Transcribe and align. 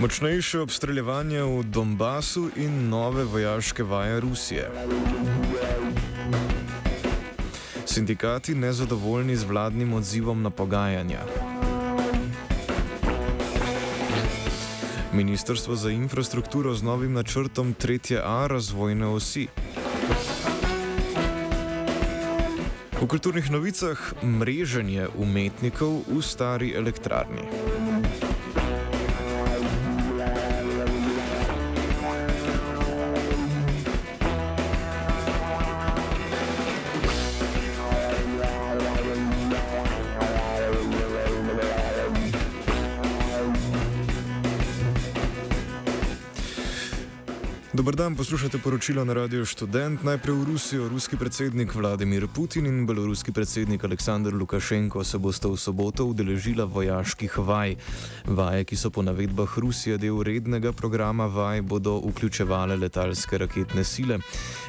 Močnejše 0.00 0.64
obstreljevanje 0.64 1.42
v 1.42 1.62
Donbasu 1.68 2.48
in 2.56 2.88
nove 2.88 3.24
vojaške 3.24 3.82
vaje 3.84 4.20
Rusije. 4.20 4.70
Sindikati 7.84 8.54
nezadovoljni 8.54 9.36
z 9.36 9.44
vladnim 9.44 9.92
odzivom 9.92 10.42
na 10.42 10.50
pogajanja. 10.50 11.20
Ministrstvo 15.12 15.76
za 15.76 15.90
infrastrukturo 15.90 16.74
z 16.74 16.82
novim 16.82 17.12
načrtom 17.12 17.74
3A 17.74 18.46
razvojne 18.46 19.06
osi. 19.06 19.48
V 23.00 23.06
kulturnih 23.06 23.50
novicah 23.50 24.00
mreženje 24.24 25.08
umetnikov 25.18 26.08
v 26.08 26.22
stari 26.22 26.72
elektrarni. 26.72 27.69
Dobar 47.80 47.96
dan, 47.96 48.16
poslušate 48.16 48.58
poročilo 48.58 49.04
na 49.04 49.12
Radio 49.12 49.46
Student. 49.46 50.04
Najprej 50.04 50.34
v 50.34 50.44
Rusijo. 50.44 50.88
Ruski 50.88 51.16
predsednik 51.16 51.74
Vladimir 51.74 52.28
Putin 52.28 52.66
in 52.66 52.86
beloruski 52.86 53.32
predsednik 53.32 53.84
Aleksandr 53.84 54.34
Lukašenko 54.36 55.04
se 55.04 55.18
bosta 55.18 55.48
v 55.48 55.56
soboto 55.56 56.04
udeležila 56.04 56.64
vojaških 56.64 57.38
vaj. 57.38 57.76
Vaje, 58.28 58.64
ki 58.64 58.76
so 58.76 58.90
po 58.90 59.00
navedbah 59.02 59.58
Rusije 59.58 59.96
del 59.96 60.20
rednega 60.20 60.72
programa 60.72 61.24
vaj, 61.26 61.62
bodo 61.62 61.96
vključevale 62.04 62.76
letalske 62.76 63.38
raketne 63.38 63.84
sile. 63.84 64.20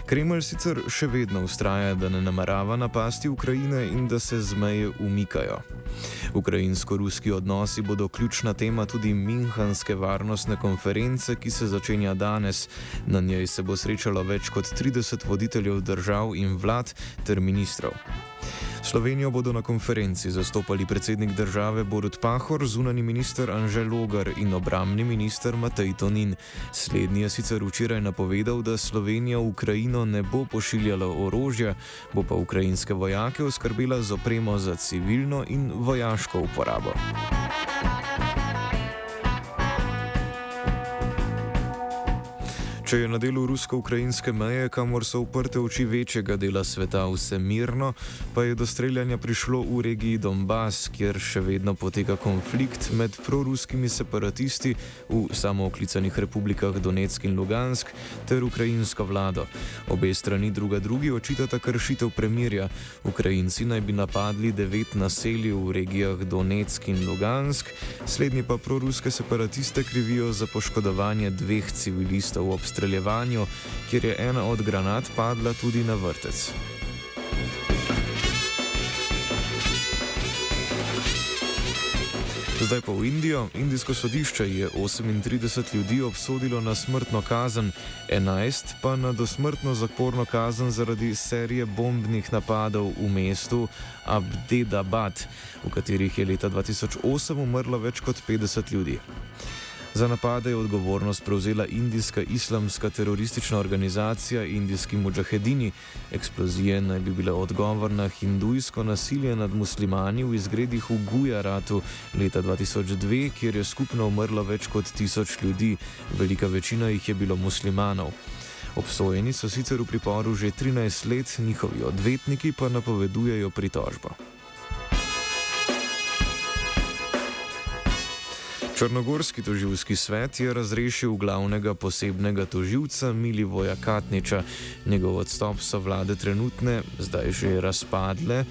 Kremelj 0.07 0.41
sicer 0.47 0.79
še 0.87 1.11
vedno 1.11 1.43
ustraja, 1.43 1.99
da 1.99 2.07
ne 2.09 2.21
namerava 2.23 2.79
napasti 2.79 3.27
Ukrajine 3.29 3.91
in 3.91 4.07
da 4.07 4.19
se 4.19 4.39
zmeje 4.39 4.87
umikajo. 4.99 5.59
Ukrajinsko-ruski 6.33 7.31
odnosi 7.31 7.81
bodo 7.81 8.07
ključna 8.07 8.53
tema 8.53 8.85
tudi 8.85 9.13
Minhanske 9.13 9.95
varnostne 9.95 10.55
konference, 10.55 11.35
ki 11.35 11.51
se 11.51 11.67
začenja 11.67 12.13
danes. 12.13 12.69
Na 13.07 13.21
njej 13.21 13.47
se 13.47 13.63
bo 13.63 13.75
srečalo 13.75 14.23
več 14.23 14.49
kot 14.49 14.65
30 14.65 15.25
voditeljev 15.27 15.81
držav 15.81 16.35
in 16.35 16.57
vlad 16.57 16.93
ter 17.25 17.39
ministrov. 17.39 17.93
Slovenijo 18.83 19.29
bodo 19.31 19.53
na 19.53 19.61
konferenci 19.61 20.31
zastopali 20.31 20.85
predsednik 20.85 21.29
države 21.31 21.83
Borut 21.83 22.19
Pahor, 22.21 22.65
zunani 22.67 23.01
minister 23.01 23.51
Anžel 23.51 23.87
Logar 23.87 24.29
in 24.37 24.53
obramni 24.53 25.03
minister 25.03 25.55
Matej 25.55 25.93
Tonin. 25.93 26.35
Slednji 26.71 27.21
je 27.21 27.29
sicer 27.29 27.63
včeraj 27.63 28.01
napovedal, 28.01 28.61
da 28.61 28.77
Slovenija 28.77 29.37
v 29.37 29.47
Ukrajino 29.47 30.05
ne 30.05 30.23
bo 30.23 30.45
pošiljala 30.45 31.07
orožja, 31.07 31.75
bo 32.13 32.23
pa 32.23 32.35
ukrajinske 32.35 32.93
vojake 32.93 33.43
oskrbela 33.43 34.01
z 34.01 34.11
opremo 34.11 34.57
za 34.57 34.75
civilno 34.75 35.45
in 35.47 35.71
vojaško 35.75 36.39
uporabo. 36.39 36.93
Če 42.91 42.97
je 43.05 43.07
na 43.07 43.15
delu 43.23 43.45
rusko-ukrajinske 43.47 44.33
meje, 44.35 44.65
kamor 44.67 45.05
so 45.07 45.21
uprte 45.23 45.61
oči 45.63 45.85
večjega 45.87 46.35
dela 46.35 46.59
sveta 46.67 47.05
vse 47.07 47.37
mirno, 47.39 47.93
pa 48.35 48.43
je 48.43 48.57
do 48.59 48.65
streljanja 48.67 49.15
prišlo 49.17 49.61
v 49.63 49.77
regiji 49.85 50.17
Donbass, 50.19 50.89
kjer 50.91 51.15
še 51.15 51.39
vedno 51.39 51.71
poteka 51.71 52.17
konflikt 52.19 52.89
med 52.99 53.15
proruskimi 53.23 53.87
separatisti 53.87 54.73
v 55.07 55.21
samooklicanih 55.31 56.17
republikah 56.19 56.81
Donetsk 56.83 57.29
in 57.29 57.37
Lugansk 57.39 57.93
ter 58.27 58.43
ukrajinsko 58.43 59.07
vlado. 59.07 59.47
Obe 59.87 60.11
strani 60.11 60.51
druga 60.51 60.83
drugi 60.83 61.13
očitata 61.15 61.61
kršitev 61.63 62.11
premirja. 62.11 62.67
Ukrajinci 63.07 63.69
naj 63.71 63.85
bi 63.87 63.95
napadli 63.95 64.51
devet 64.51 64.99
naselij 64.99 65.55
v 65.55 65.77
regijah 65.79 66.27
Donetsk 66.27 66.91
in 66.91 67.07
Lugansk, 67.07 67.71
slednji 68.03 68.43
pa 68.43 68.59
proruske 68.59 69.15
separatiste 69.15 69.87
krivijo 69.87 70.33
za 70.35 70.51
poškodovanje 70.51 71.31
dveh 71.39 71.71
civilistov 71.71 72.51
obstajanja 72.51 72.80
streljevanju, 72.81 73.45
kjer 73.89 74.05
je 74.05 74.15
ena 74.19 74.43
od 74.43 74.61
granat 74.61 75.03
padla 75.15 75.53
tudi 75.53 75.83
na 75.83 75.93
vrtec. 75.93 76.51
Zdaj 82.61 82.81
pa 82.81 82.91
v 82.91 83.05
Indijo. 83.05 83.49
Indijsko 83.53 83.93
sodišče 83.93 84.45
je 84.49 84.69
38 84.69 85.75
ljudi 85.75 86.01
obsodilo 86.01 86.61
na 86.61 86.75
smrtno 86.75 87.21
kazen, 87.21 87.71
11 88.09 88.73
pa 88.81 88.95
na 88.95 89.11
dosmrtno 89.11 89.73
zaporno 89.73 90.25
kazen 90.25 90.71
zaradi 90.71 91.15
serije 91.15 91.65
bombnih 91.65 92.33
napadov 92.33 92.93
v 92.97 93.09
mestu 93.09 93.67
Abdedabad, 94.05 95.27
v 95.65 95.69
katerih 95.69 96.17
je 96.17 96.25
leta 96.25 96.49
2008 96.49 97.43
umrlo 97.43 97.77
več 97.77 97.99
kot 97.99 98.21
50 98.27 98.73
ljudi. 98.73 98.99
Za 99.93 100.07
napade 100.07 100.49
je 100.49 100.55
odgovornost 100.55 101.23
prevzela 101.23 101.65
indijska 101.65 102.21
islamska 102.21 102.89
teroristična 102.89 103.57
organizacija 103.57 104.45
Indijski 104.45 104.97
mujahedini. 104.97 105.71
Eksplozije 106.11 106.81
naj 106.81 106.99
bi 106.99 107.11
bile 107.11 107.31
odgovor 107.31 107.91
na 107.91 108.07
hindujsko 108.07 108.83
nasilje 108.83 109.35
nad 109.35 109.55
muslimani 109.55 110.23
v 110.23 110.35
izgredih 110.35 110.89
v 110.89 110.97
Gujaratu 111.11 111.81
leta 112.19 112.41
2002, 112.41 113.31
kjer 113.39 113.55
je 113.55 113.63
skupno 113.63 114.07
umrlo 114.07 114.43
več 114.43 114.67
kot 114.67 114.85
tisoč 114.85 115.37
ljudi, 115.41 115.77
velika 116.19 116.47
večina 116.47 116.89
jih 116.89 117.09
je 117.09 117.15
bilo 117.15 117.35
muslimanov. 117.35 118.11
Obsojeni 118.75 119.33
so 119.33 119.49
sicer 119.49 119.81
v 119.81 119.85
priporu 119.85 120.35
že 120.35 120.51
13 120.51 121.05
let, 121.09 121.35
njihovi 121.39 121.83
odvetniki 121.83 122.51
pa 122.51 122.69
napovedujejo 122.69 123.49
pritožbo. 123.49 124.30
Črnogorski 128.81 129.41
toživski 129.41 129.95
svet 129.95 130.39
je 130.39 130.53
razrešil 130.53 131.13
glavnega 131.13 131.73
posebnega 131.73 132.45
toživca 132.45 133.13
Milivoja 133.13 133.75
Katniča. 133.75 134.43
Njegov 134.85 135.17
odstop 135.17 135.61
so 135.61 135.79
vlade 135.79 136.15
trenutne, 136.15 136.81
zdaj 136.99 137.31
že 137.31 137.61
razpadle, 137.61 138.45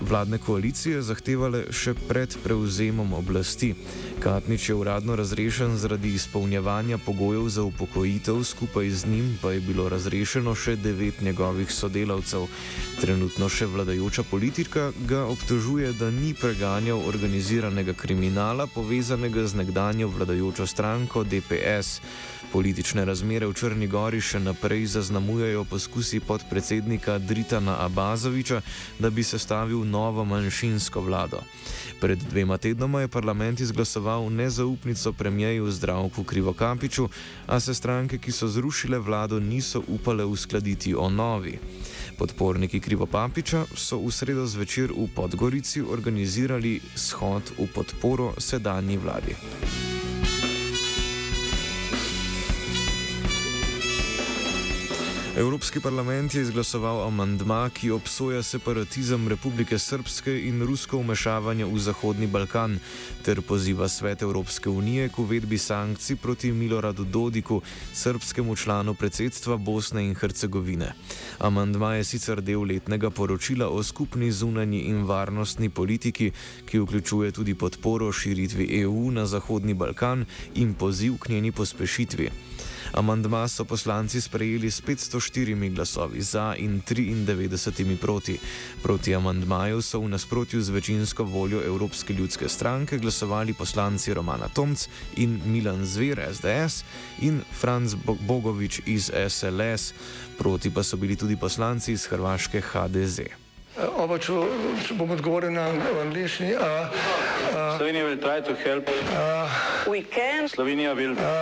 vladne 0.00 0.38
koalicije 0.38 1.02
zahtevale 1.02 1.64
še 1.70 1.94
pred 2.08 2.34
prevzemom 2.44 3.12
oblasti. 3.12 3.74
Katnič 4.20 4.68
je 4.68 4.74
uradno 4.74 5.16
razrešen 5.16 5.76
zaradi 5.76 6.14
izpolnjevanja 6.14 6.98
pogojev 6.98 7.48
za 7.48 7.62
upokojitev, 7.62 8.42
skupaj 8.44 8.90
z 8.90 9.06
njim 9.06 9.38
pa 9.42 9.52
je 9.52 9.60
bilo 9.60 9.88
razrešeno 9.88 10.54
še 10.54 10.76
devet 10.76 11.20
njegovih 11.20 11.72
sodelavcev. 11.72 12.48
Trenutno 13.00 13.48
še 13.48 13.66
vladajoča 13.66 14.22
politika 14.30 14.90
ga 15.08 15.24
obtožuje, 15.24 15.92
da 15.92 16.10
ni 16.10 16.34
preganjal 16.34 17.00
organiziranega 17.08 17.94
kriminala 17.94 18.66
povezanega 18.66 19.46
z 19.46 19.62
nekdanjo 19.62 20.08
vladajočo 20.08 20.66
stranko 20.66 21.24
DPS. 21.24 22.00
Politične 22.50 23.04
razmere 23.06 23.46
v 23.46 23.54
Črni 23.54 23.86
Gori 23.86 24.18
še 24.18 24.40
naprej 24.42 24.88
zaznamujejo 24.90 25.62
poskusi 25.70 26.18
podpredsednika 26.18 27.20
Dritana 27.22 27.76
Abazoviča, 27.84 28.58
da 28.98 29.10
bi 29.10 29.22
sestavil 29.22 29.59
novo 29.68 30.24
manjšinsko 30.24 31.00
vlado. 31.00 31.40
Pred 32.00 32.18
dvema 32.18 32.58
tednoma 32.58 33.00
je 33.00 33.08
parlament 33.08 33.60
izglasoval 33.60 34.30
nezaupnico 34.30 35.12
premijeju 35.12 35.70
Zdravku 35.70 36.24
Krivokapiču, 36.24 37.08
a 37.46 37.60
se 37.60 37.74
stranke, 37.74 38.18
ki 38.18 38.32
so 38.32 38.48
zrušile 38.48 38.98
vlado, 38.98 39.40
niso 39.40 39.82
upale 39.88 40.24
uskladiti 40.24 40.94
o 40.94 41.10
novi. 41.10 41.58
Podporniki 42.18 42.80
Krivopapiča 42.80 43.64
so 43.76 43.98
v 43.98 44.12
sredo 44.12 44.46
zvečer 44.46 44.92
v 44.92 45.08
Podgorici 45.14 45.82
organizirali 45.82 46.80
shod 46.96 47.42
v 47.58 47.66
podporo 47.74 48.32
sedanji 48.38 48.96
vladi. 48.96 49.36
Evropski 55.40 55.80
parlament 55.80 56.34
je 56.34 56.42
izglasoval 56.42 57.06
amandma, 57.06 57.70
ki 57.72 57.90
obsoja 57.90 58.42
separatizem 58.42 59.28
Republike 59.28 59.78
Srpske 59.78 60.34
in 60.48 60.60
rusko 60.68 60.98
umešavanje 61.00 61.64
v 61.64 61.78
Zahodni 61.80 62.26
Balkan, 62.26 62.76
ter 63.24 63.40
poziva 63.40 63.88
svet 63.88 64.22
Evropske 64.22 64.68
unije 64.68 65.08
k 65.08 65.18
uvedbi 65.18 65.58
sankcij 65.58 66.16
proti 66.16 66.52
Miloradu 66.52 67.04
Dodiku, 67.04 67.62
srpskemu 67.94 68.56
članu 68.56 68.94
predsedstva 68.94 69.56
Bosne 69.56 70.04
in 70.04 70.14
Hercegovine. 70.14 70.92
Amandma 71.38 71.94
je 71.94 72.04
sicer 72.04 72.42
del 72.44 72.60
letnega 72.60 73.10
poročila 73.10 73.68
o 73.68 73.82
skupni 73.82 74.32
zunanji 74.32 74.80
in 74.92 75.06
varnostni 75.08 75.70
politiki, 75.70 76.32
ki 76.66 76.78
vključuje 76.78 77.32
tudi 77.32 77.54
podporo 77.54 78.12
širitvi 78.12 78.82
EU 78.82 79.10
na 79.10 79.26
Zahodni 79.26 79.74
Balkan 79.74 80.26
in 80.54 80.74
poziv 80.74 81.16
k 81.18 81.28
njeni 81.28 81.52
pospešitvi. 81.52 82.30
Amandma 82.92 83.48
so 83.48 83.64
poslanci 83.64 84.20
sprejeli 84.20 84.70
s 84.70 84.82
504 84.82 85.74
glasovi 85.74 86.22
za 86.22 86.54
in 86.58 86.82
93 86.82 87.96
proti. 87.96 88.38
Proti 88.82 89.14
amandmaju 89.14 89.82
so 89.82 90.00
v 90.00 90.08
nasprotju 90.08 90.62
z 90.62 90.68
večinsko 90.68 91.24
voljo 91.24 91.62
Evropske 91.62 92.12
ljudske 92.12 92.48
stranke 92.48 92.98
glasovali 92.98 93.54
poslanci 93.54 94.14
Romana 94.14 94.48
Tomc 94.48 94.88
in 95.16 95.40
Milan 95.46 95.86
Zver 95.86 96.18
SDS 96.32 96.84
in 97.20 97.40
Franz 97.60 97.94
Bogovič 98.20 98.80
iz 98.86 99.10
SLS, 99.28 99.94
proti 100.38 100.70
pa 100.70 100.82
so 100.82 100.96
bili 100.96 101.16
tudi 101.16 101.36
poslanci 101.36 101.92
iz 101.92 102.06
Hrvaške 102.06 102.60
HDZ. 102.60 103.49
Oba, 103.80 104.18
če, 104.20 104.32
če 104.84 104.94
bom 104.98 105.10
odgovoril 105.10 105.52
na 105.56 105.70
angliški. 106.02 106.52
Slovenija 107.76 108.04
bo 108.04 108.16
poskušala 108.20 108.82
pomagati. 108.84 110.48
Slovenija 110.52 110.94
bo 110.94 111.00
naredila 111.00 111.40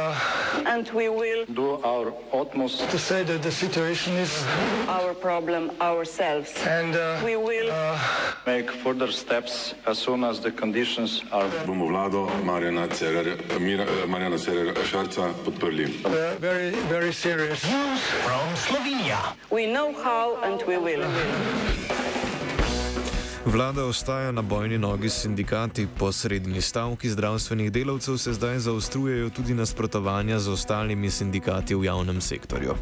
naš 0.69 2.13
utmost, 2.33 2.79
da 2.79 2.87
bo 2.87 2.99
rekla, 3.11 3.39
da 3.39 3.49
je 3.49 3.53
situacija 3.53 4.15
naš 4.87 5.15
problem, 5.23 5.71
naš 5.79 6.09
sebe. 6.15 6.45
In 6.79 6.93
bomo 6.93 7.51
naredili 7.51 7.71
nadaljnje 8.47 8.67
korake, 8.83 9.75
as 9.87 9.99
soon 9.99 10.25
as 10.25 10.41
the 10.41 10.51
conditions 10.51 11.23
are. 11.33 11.49
Bomo 11.67 11.87
vlado 11.87 12.29
Marjana 12.45 12.87
Cererera 14.39 14.85
Šarca 14.85 15.31
podprli. 15.45 15.87
Very, 16.41 16.71
very 16.89 17.13
serious 17.13 17.65
news 17.65 18.01
from 18.25 18.57
Slovenija. 18.57 19.19
We 19.51 19.67
know 19.67 19.93
how 19.93 20.37
and 20.45 20.63
we 20.67 20.79
will. 20.79 21.05
Vlada 23.49 23.85
ostaja 23.85 24.33
na 24.33 24.43
bojni 24.43 24.79
nogi 24.79 25.09
s 25.09 25.23
sindikati. 25.23 25.87
Po 25.99 26.13
srednji 26.13 26.61
stavki 26.61 27.11
zdravstvenih 27.11 27.73
delavcev 27.73 28.17
se 28.17 28.33
zdaj 28.33 28.59
zaostrujejo 28.59 29.31
tudi 29.31 29.55
nasprotovanja 29.55 30.39
z 30.39 30.49
ostalimi 30.49 31.11
sindikati 31.11 31.75
v 31.75 31.85
javnem 31.85 32.21
sektorju. 32.21 32.75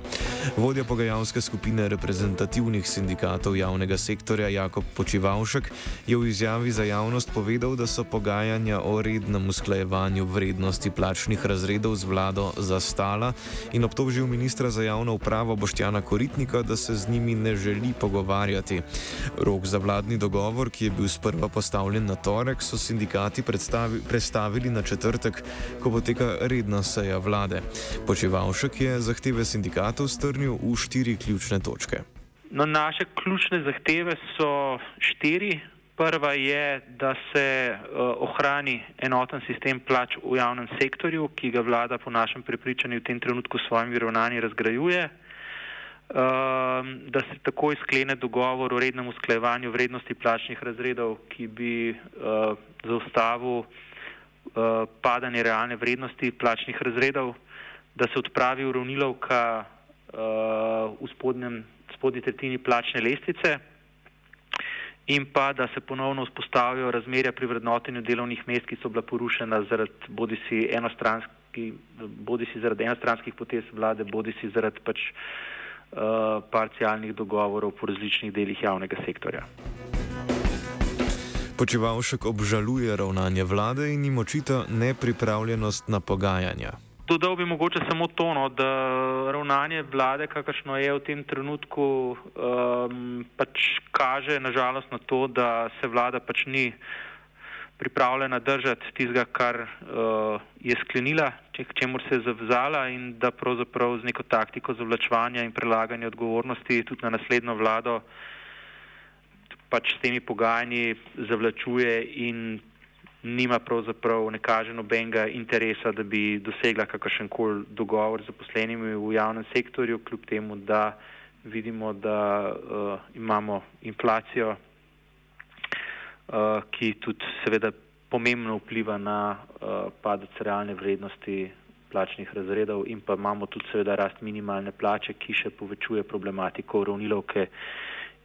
Vodja 0.57 0.85
pogajalske 0.85 1.41
skupine 1.41 1.89
reprezentativnih 1.89 2.89
sindikatov 2.89 3.57
javnega 3.57 3.99
sektorja 3.99 4.49
Jakob 4.49 4.85
Počivalšek 4.97 5.71
je 6.07 6.17
v 6.17 6.27
izjavi 6.27 6.73
za 6.73 6.85
javnost 6.85 7.31
povedal, 7.35 7.77
da 7.77 7.87
so 7.87 8.05
pogajanja 8.05 8.81
o 8.81 9.03
rednem 9.03 9.49
usklajevanju 9.49 10.25
vrednosti 10.25 10.91
plačnih 10.91 11.47
razredov 11.47 11.95
z 11.95 12.05
vlado 12.05 12.51
zastala 12.57 13.33
in 13.73 13.85
obtožil 13.85 14.27
ministra 14.27 14.71
za 14.71 14.83
javno 14.83 15.15
upravo 15.15 15.57
Boštjana 15.57 16.03
Koritnika, 16.03 16.63
da 16.63 16.77
se 16.77 16.97
z 16.97 17.09
njimi 17.09 17.35
ne 17.35 17.57
želi 17.57 17.95
pogovarjati. 18.01 18.83
Rok 19.39 19.67
za 19.67 19.79
vladni 19.79 20.19
dogovor 20.19 20.56
dogovor, 20.57 20.71
ki 20.73 20.85
je 20.85 20.91
bil 20.91 21.09
sprva 21.09 21.49
postavljen 21.53 22.07
na 22.07 22.15
torek, 22.17 22.63
so 22.63 22.79
sindikati 22.79 23.43
predstavili 24.09 24.71
na 24.71 24.83
četrtek, 24.83 25.43
ko 25.83 25.91
poteka 25.91 26.39
redna 26.41 26.83
seja 26.83 27.19
vlade. 27.19 27.61
Počevalšek 28.07 28.81
je 28.81 29.01
zahteve 29.01 29.45
sindikatov 29.45 30.09
strnil 30.09 30.57
v 30.57 30.73
štiri 30.73 31.17
ključne 31.21 31.61
točke. 31.61 32.01
No, 32.51 32.65
naše 32.65 33.05
ključne 33.05 33.61
zahteve 33.69 34.17
so 34.37 34.79
štiri. 34.99 35.61
Prva 35.97 36.33
je, 36.33 36.81
da 37.01 37.15
se 37.33 37.73
uh, 37.73 38.17
ohrani 38.21 38.83
enoten 38.99 39.41
sistem 39.47 39.81
plač 39.81 40.17
v 40.25 40.37
javnem 40.37 40.69
sektorju, 40.81 41.29
ki 41.37 41.51
ga 41.51 41.61
vlada 41.61 41.99
po 41.99 42.11
našem 42.11 42.43
prepričanju 42.43 43.01
v 43.01 43.05
tem 43.05 43.21
trenutku 43.21 43.59
s 43.59 43.69
svojimi 43.69 43.99
ravnanji 43.99 44.41
razgrajuje. 44.41 45.09
Ehm, 46.07 47.11
da 47.11 47.21
se 47.21 47.39
takoj 47.43 47.75
sklene 47.83 48.15
dogovor 48.15 48.75
o 48.75 48.79
rednem 48.79 49.09
usklajevanju 49.09 49.71
vrednosti 49.71 50.15
plačnih 50.15 50.63
razredov, 50.63 51.17
ki 51.29 51.47
bi 51.47 51.91
uh, 51.91 52.55
zaustavil 52.87 53.59
uh, 53.59 53.67
padanje 55.03 55.43
realne 55.43 55.77
vrednosti 55.77 56.31
plačnih 56.31 56.79
razredov, 56.83 57.35
da 57.95 58.07
se 58.07 58.21
odpravi 58.23 58.65
uravnilovka 58.65 59.65
uh, 59.65 60.95
v 61.01 61.11
spodnjem, 61.17 61.65
spodnji 61.97 62.23
tretjini 62.23 62.59
plačne 62.59 63.03
lestvice 63.03 63.59
in 65.07 65.27
pa 65.33 65.53
da 65.53 65.67
se 65.75 65.81
ponovno 65.81 66.25
vzpostavijo 66.25 66.91
razmerja 66.91 67.33
pri 67.33 67.47
vrednotenju 67.47 68.01
delovnih 68.07 68.47
mest, 68.47 68.67
ki 68.67 68.79
so 68.79 68.89
bila 68.89 69.03
porušena 69.03 69.65
zaradi 69.67 70.07
bodi 70.09 70.39
si 70.47 70.69
enostranskih, 70.71 71.75
bodi 71.99 72.47
si 72.53 72.63
zaradi 72.63 72.87
enostranskih 72.87 73.35
potez 73.35 73.65
vlade, 73.73 74.05
bodi 74.05 74.35
si 74.41 74.51
zaradi 74.55 74.83
pač 74.87 75.03
uh, 75.11 75.56
parcialnih 76.51 77.15
dogovorov 77.15 77.71
po 77.81 77.87
različnih 77.87 78.33
delih 78.33 78.63
javnega 78.63 78.97
sektorja. 79.07 79.47
Počevalšek 81.57 82.27
obžaluje 82.29 82.97
ravnanje 82.97 83.45
vlade 83.45 83.89
in 83.95 84.05
jim 84.05 84.19
očita 84.19 84.65
nepripravljenost 84.69 85.89
na 85.89 86.01
pogajanja. 86.01 86.77
Dodal 87.09 87.37
bi 87.37 87.45
mogoče 87.45 87.81
samo 87.89 88.07
to, 88.07 88.35
no, 88.35 88.49
da 88.49 88.69
ravnanje 89.33 89.83
vlade, 89.93 90.27
kakršno 90.27 90.77
je 90.77 90.93
v 90.93 91.01
tem 91.07 91.25
trenutku, 91.25 92.17
um, 92.17 93.25
pač 93.37 93.79
kaže 93.95 94.41
nažalost 94.41 94.91
na 94.91 94.99
to, 94.99 95.27
da 95.27 95.69
se 95.81 95.87
vlada 95.89 96.21
pač 96.21 96.45
ni 96.47 96.73
pripravljena 97.79 98.39
držati 98.39 98.93
tistega, 98.95 99.25
kar 99.33 99.57
uh, 99.61 100.41
je 100.61 100.77
sklenila, 100.85 101.31
če, 101.53 101.65
k 101.65 101.75
čemu 101.81 102.01
se 102.09 102.15
je 102.15 102.23
zavzala 102.25 102.87
in 102.89 103.19
da 103.21 103.31
pravzaprav 103.31 103.99
z 104.01 104.09
neko 104.09 104.23
taktiko 104.23 104.75
zavlačevanja 104.75 105.45
in 105.45 105.53
prelaganja 105.53 106.09
odgovornosti 106.09 106.85
tudi 106.89 107.05
na 107.05 107.13
naslednjo 107.19 107.55
vlado 107.55 108.01
pač 109.69 109.93
s 109.97 110.01
temi 110.01 110.21
pogajanji 110.21 110.95
zavlačuje 111.29 111.95
in 112.29 112.61
nima 113.23 113.59
pravzaprav 113.59 114.31
ne 114.31 114.39
kaže 114.39 114.73
nobenega 114.75 115.27
interesa, 115.27 115.93
da 115.93 116.03
bi 116.03 116.39
dosegla 116.39 116.87
kakršen 116.87 117.29
koli 117.29 117.65
dogovor 117.69 118.23
z 118.23 118.31
zaposlenimi 118.31 118.95
v 118.95 119.13
javnem 119.17 119.45
sektorju, 119.53 119.99
kljub 120.05 120.27
temu, 120.31 120.57
da 120.57 120.97
vidimo, 121.45 121.93
da 121.93 122.53
uh, 122.53 123.01
imamo 123.15 123.63
inflacijo 123.83 124.57
ki 126.27 126.95
tudi 127.01 127.25
seveda 127.45 127.71
pomembno 128.11 128.57
vpliva 128.59 128.97
na 128.99 129.37
uh, 129.37 129.93
padec 130.03 130.31
realne 130.41 130.75
vrednosti 130.75 131.51
plačnih 131.91 132.31
razredov 132.35 132.85
in 132.87 133.01
pa 133.01 133.15
imamo 133.15 133.47
tudi 133.47 133.67
seveda 133.73 133.95
rast 133.95 134.21
minimalne 134.21 134.73
plače, 134.73 135.15
ki 135.15 135.33
še 135.33 135.51
povečuje 135.51 136.03
problematiko 136.03 136.83
uravnilovke 136.83 137.47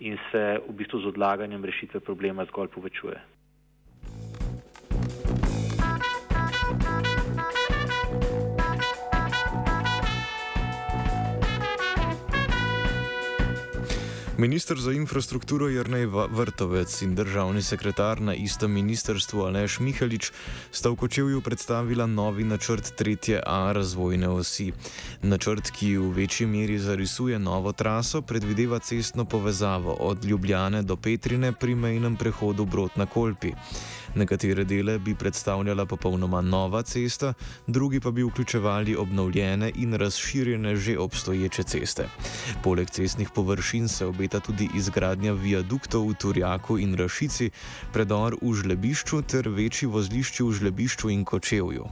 in 0.02 0.18
se 0.32 0.42
v 0.68 0.74
bistvu 0.74 1.02
z 1.02 1.14
odlaganjem 1.14 1.66
rešitve 1.66 2.00
problema 2.00 2.46
zgolj 2.50 2.74
povečuje. 2.74 3.20
Ministr 14.42 14.80
za 14.80 14.92
infrastrukturo 14.92 15.68
Jrnej 15.70 16.06
Vrtovec 16.10 17.02
in 17.02 17.14
državni 17.16 17.62
sekretar 17.62 18.22
na 18.22 18.34
istem 18.34 18.72
ministrstvu 18.74 19.42
Aleš 19.46 19.78
Mihalič 19.80 20.32
sta 20.72 20.90
v 20.90 20.96
Kočevju 20.98 21.42
predstavila 21.46 22.08
novi 22.10 22.44
načrt 22.44 22.98
3A 22.98 23.72
razvojne 23.72 24.30
osi. 24.30 24.72
Načrt, 25.22 25.70
ki 25.70 25.94
v 25.98 26.10
večji 26.18 26.48
meri 26.50 26.80
zarisuje 26.82 27.38
novo 27.40 27.70
traso, 27.72 28.22
predvideva 28.22 28.80
cestno 28.80 29.26
povezavo 29.26 29.94
od 29.94 30.26
Ljubljane 30.26 30.82
do 30.82 30.98
Petrine 30.98 31.54
pri 31.54 31.76
mejnem 31.76 32.18
prehodu 32.18 32.66
Brod 32.66 32.98
na 32.98 33.06
Kolpi. 33.06 33.54
Nekatere 34.16 34.64
dele 34.64 35.00
bi 35.00 35.16
predstavljala 35.16 35.86
popolnoma 35.86 36.42
nova 36.42 36.82
cesta, 36.84 37.34
drugi 37.68 38.00
pa 38.00 38.12
bi 38.12 38.24
vključevali 38.24 38.96
obnovljene 38.96 39.72
in 39.76 39.94
razširjene 39.94 40.76
že 40.76 40.98
obstoječe 40.98 41.64
ceste. 41.64 42.08
Poleg 42.64 42.90
cestnih 42.90 43.30
površin 43.36 43.88
se 43.88 44.06
obeta 44.06 44.31
tudi 44.40 44.70
izgradnja 44.76 45.34
viaduktov 45.34 46.08
v 46.10 46.14
Turjaku 46.14 46.78
in 46.78 46.96
Rašici, 46.96 47.52
predor 47.94 48.38
v 48.42 48.54
Žlebišču 48.54 49.22
ter 49.22 49.50
večji 49.50 49.90
vozlišči 49.90 50.44
v 50.44 50.52
Žlebišču 50.52 51.10
in 51.10 51.26
Kočevju. 51.26 51.86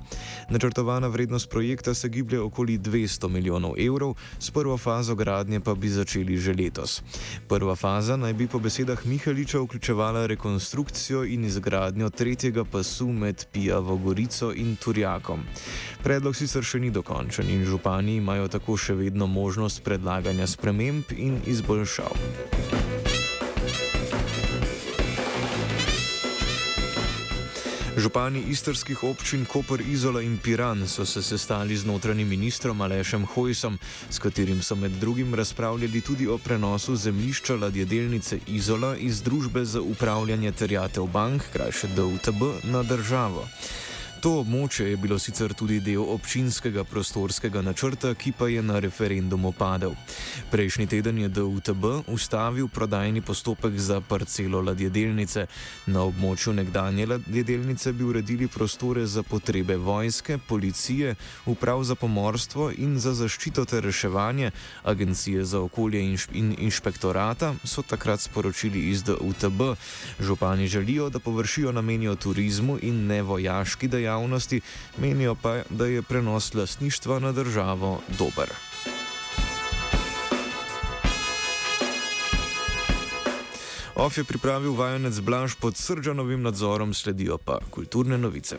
Načrtovana 0.49 1.07
vrednost 1.07 1.49
projekta 1.49 1.93
se 1.93 2.09
giblje 2.09 2.39
okoli 2.39 2.77
200 2.77 3.29
milijonov 3.29 3.75
evrov, 3.77 4.15
s 4.39 4.51
prvo 4.51 4.77
fazo 4.77 5.15
gradnje 5.15 5.59
pa 5.59 5.75
bi 5.75 5.89
začeli 5.89 6.37
že 6.37 6.53
letos. 6.53 7.01
Prva 7.47 7.75
faza 7.75 8.15
naj 8.15 8.33
bi 8.33 8.47
po 8.47 8.59
besedah 8.59 9.05
Mihaliča 9.05 9.59
vključevala 9.59 10.25
rekonstrukcijo 10.25 11.23
in 11.23 11.45
izgradnjo 11.45 12.09
tretjega 12.09 12.63
pasu 12.63 13.11
med 13.11 13.45
Pijavo 13.51 13.97
Gorico 13.97 14.53
in 14.53 14.75
Turjakom. 14.75 15.43
Predlog 16.03 16.35
sicer 16.35 16.63
še 16.63 16.79
ni 16.79 16.89
dokončen 16.95 17.49
in 17.51 17.65
župani 17.67 18.15
imajo 18.21 18.47
tako 18.47 18.77
še 18.79 18.95
vedno 18.95 19.27
možnost 19.27 19.83
predlaganja 19.83 20.47
sprememb 20.47 21.11
in 21.17 21.41
izboljšav. 21.45 22.15
Župani 27.99 28.45
istrskih 28.47 29.03
občin 29.03 29.43
Koper, 29.45 29.81
Izola 29.81 30.21
in 30.21 30.37
Piran 30.39 30.87
so 30.87 31.03
se 31.05 31.23
sestali 31.23 31.75
z 31.75 31.83
notranjim 31.85 32.29
ministrom 32.31 32.81
Alešem 32.81 33.25
Hojsom, 33.35 33.75
s 34.09 34.19
katerim 34.23 34.61
so 34.63 34.75
med 34.79 34.95
drugim 35.03 35.35
razpravljali 35.35 36.01
tudi 36.01 36.27
o 36.27 36.37
prenosu 36.37 36.95
zemljišča 36.95 37.55
ladjedelnice 37.55 38.39
Izola 38.47 38.95
iz 38.95 39.21
družbe 39.21 39.65
za 39.65 39.81
upravljanje 39.81 40.51
terjatev 40.51 41.11
bank, 41.11 41.43
krajše 41.53 41.87
DUTB, 41.95 42.43
na 42.71 42.83
državo. 42.83 43.47
To 44.19 44.41
območje 44.41 44.89
je 44.89 44.97
bilo 44.99 45.15
sicer 45.15 45.53
tudi 45.55 45.77
del 45.79 46.01
občinskega 46.03 46.83
prostorskega 46.83 47.61
načrta, 47.63 48.09
ki 48.19 48.33
pa 48.35 48.49
je 48.51 48.59
na 48.59 48.81
referendumu 48.83 49.53
padel. 49.55 49.93
Prejšnji 50.51 50.87
teden 50.91 51.21
je 51.21 51.29
DUTB 51.37 51.85
ustavil 52.11 52.67
prodajni 52.67 53.21
postopek 53.23 53.77
za 53.79 54.01
parcelo 54.01 54.59
ladjedelnice. 54.61 55.45
Na 55.87 56.03
območju 56.03 56.51
nekdanje 56.57 57.05
ladjedelnice 57.13 57.93
bi 57.93 58.03
uredili 58.03 58.49
prostore 58.51 59.05
za 59.07 59.23
potrebe 59.23 59.77
vojske, 59.77 60.37
policije, 60.37 61.15
uprav 61.45 61.85
za 61.87 61.95
pomorstvo 61.95 62.73
in 62.75 62.99
za 62.99 63.15
zaščito 63.15 63.65
ter 63.65 63.87
reševanje, 63.87 64.51
agencije 64.83 65.45
za 65.45 65.63
okolje 65.63 66.03
in 66.33 66.51
inšpektorata, 66.59 67.53
so 67.63 67.87
takrat 67.87 68.19
sporočili 68.27 68.89
iz 68.91 69.03
DUTB. 69.03 69.63
Župani 70.19 70.67
želijo, 70.67 71.09
da 71.09 71.23
površijo 71.23 71.71
namenijo 71.71 72.15
turizmu 72.15 72.79
in 72.81 73.05
ne 73.07 73.23
vojaški 73.23 73.87
dejavnosti, 73.87 74.08
menijo 74.97 75.35
pa, 75.35 75.61
da 75.69 75.85
je 75.85 76.01
prenos 76.01 76.53
lastništva 76.53 77.19
na 77.19 77.31
državo 77.31 78.01
dober. 78.19 78.49
OF 83.95 84.17
je 84.17 84.23
pripravil 84.23 84.73
vajenec 84.73 85.19
Blaž 85.19 85.55
pod 85.59 85.77
srčanovim 85.77 86.41
nadzorom, 86.41 86.93
sledijo 86.93 87.37
pa 87.37 87.59
kulturne 87.69 88.17
novice. 88.17 88.57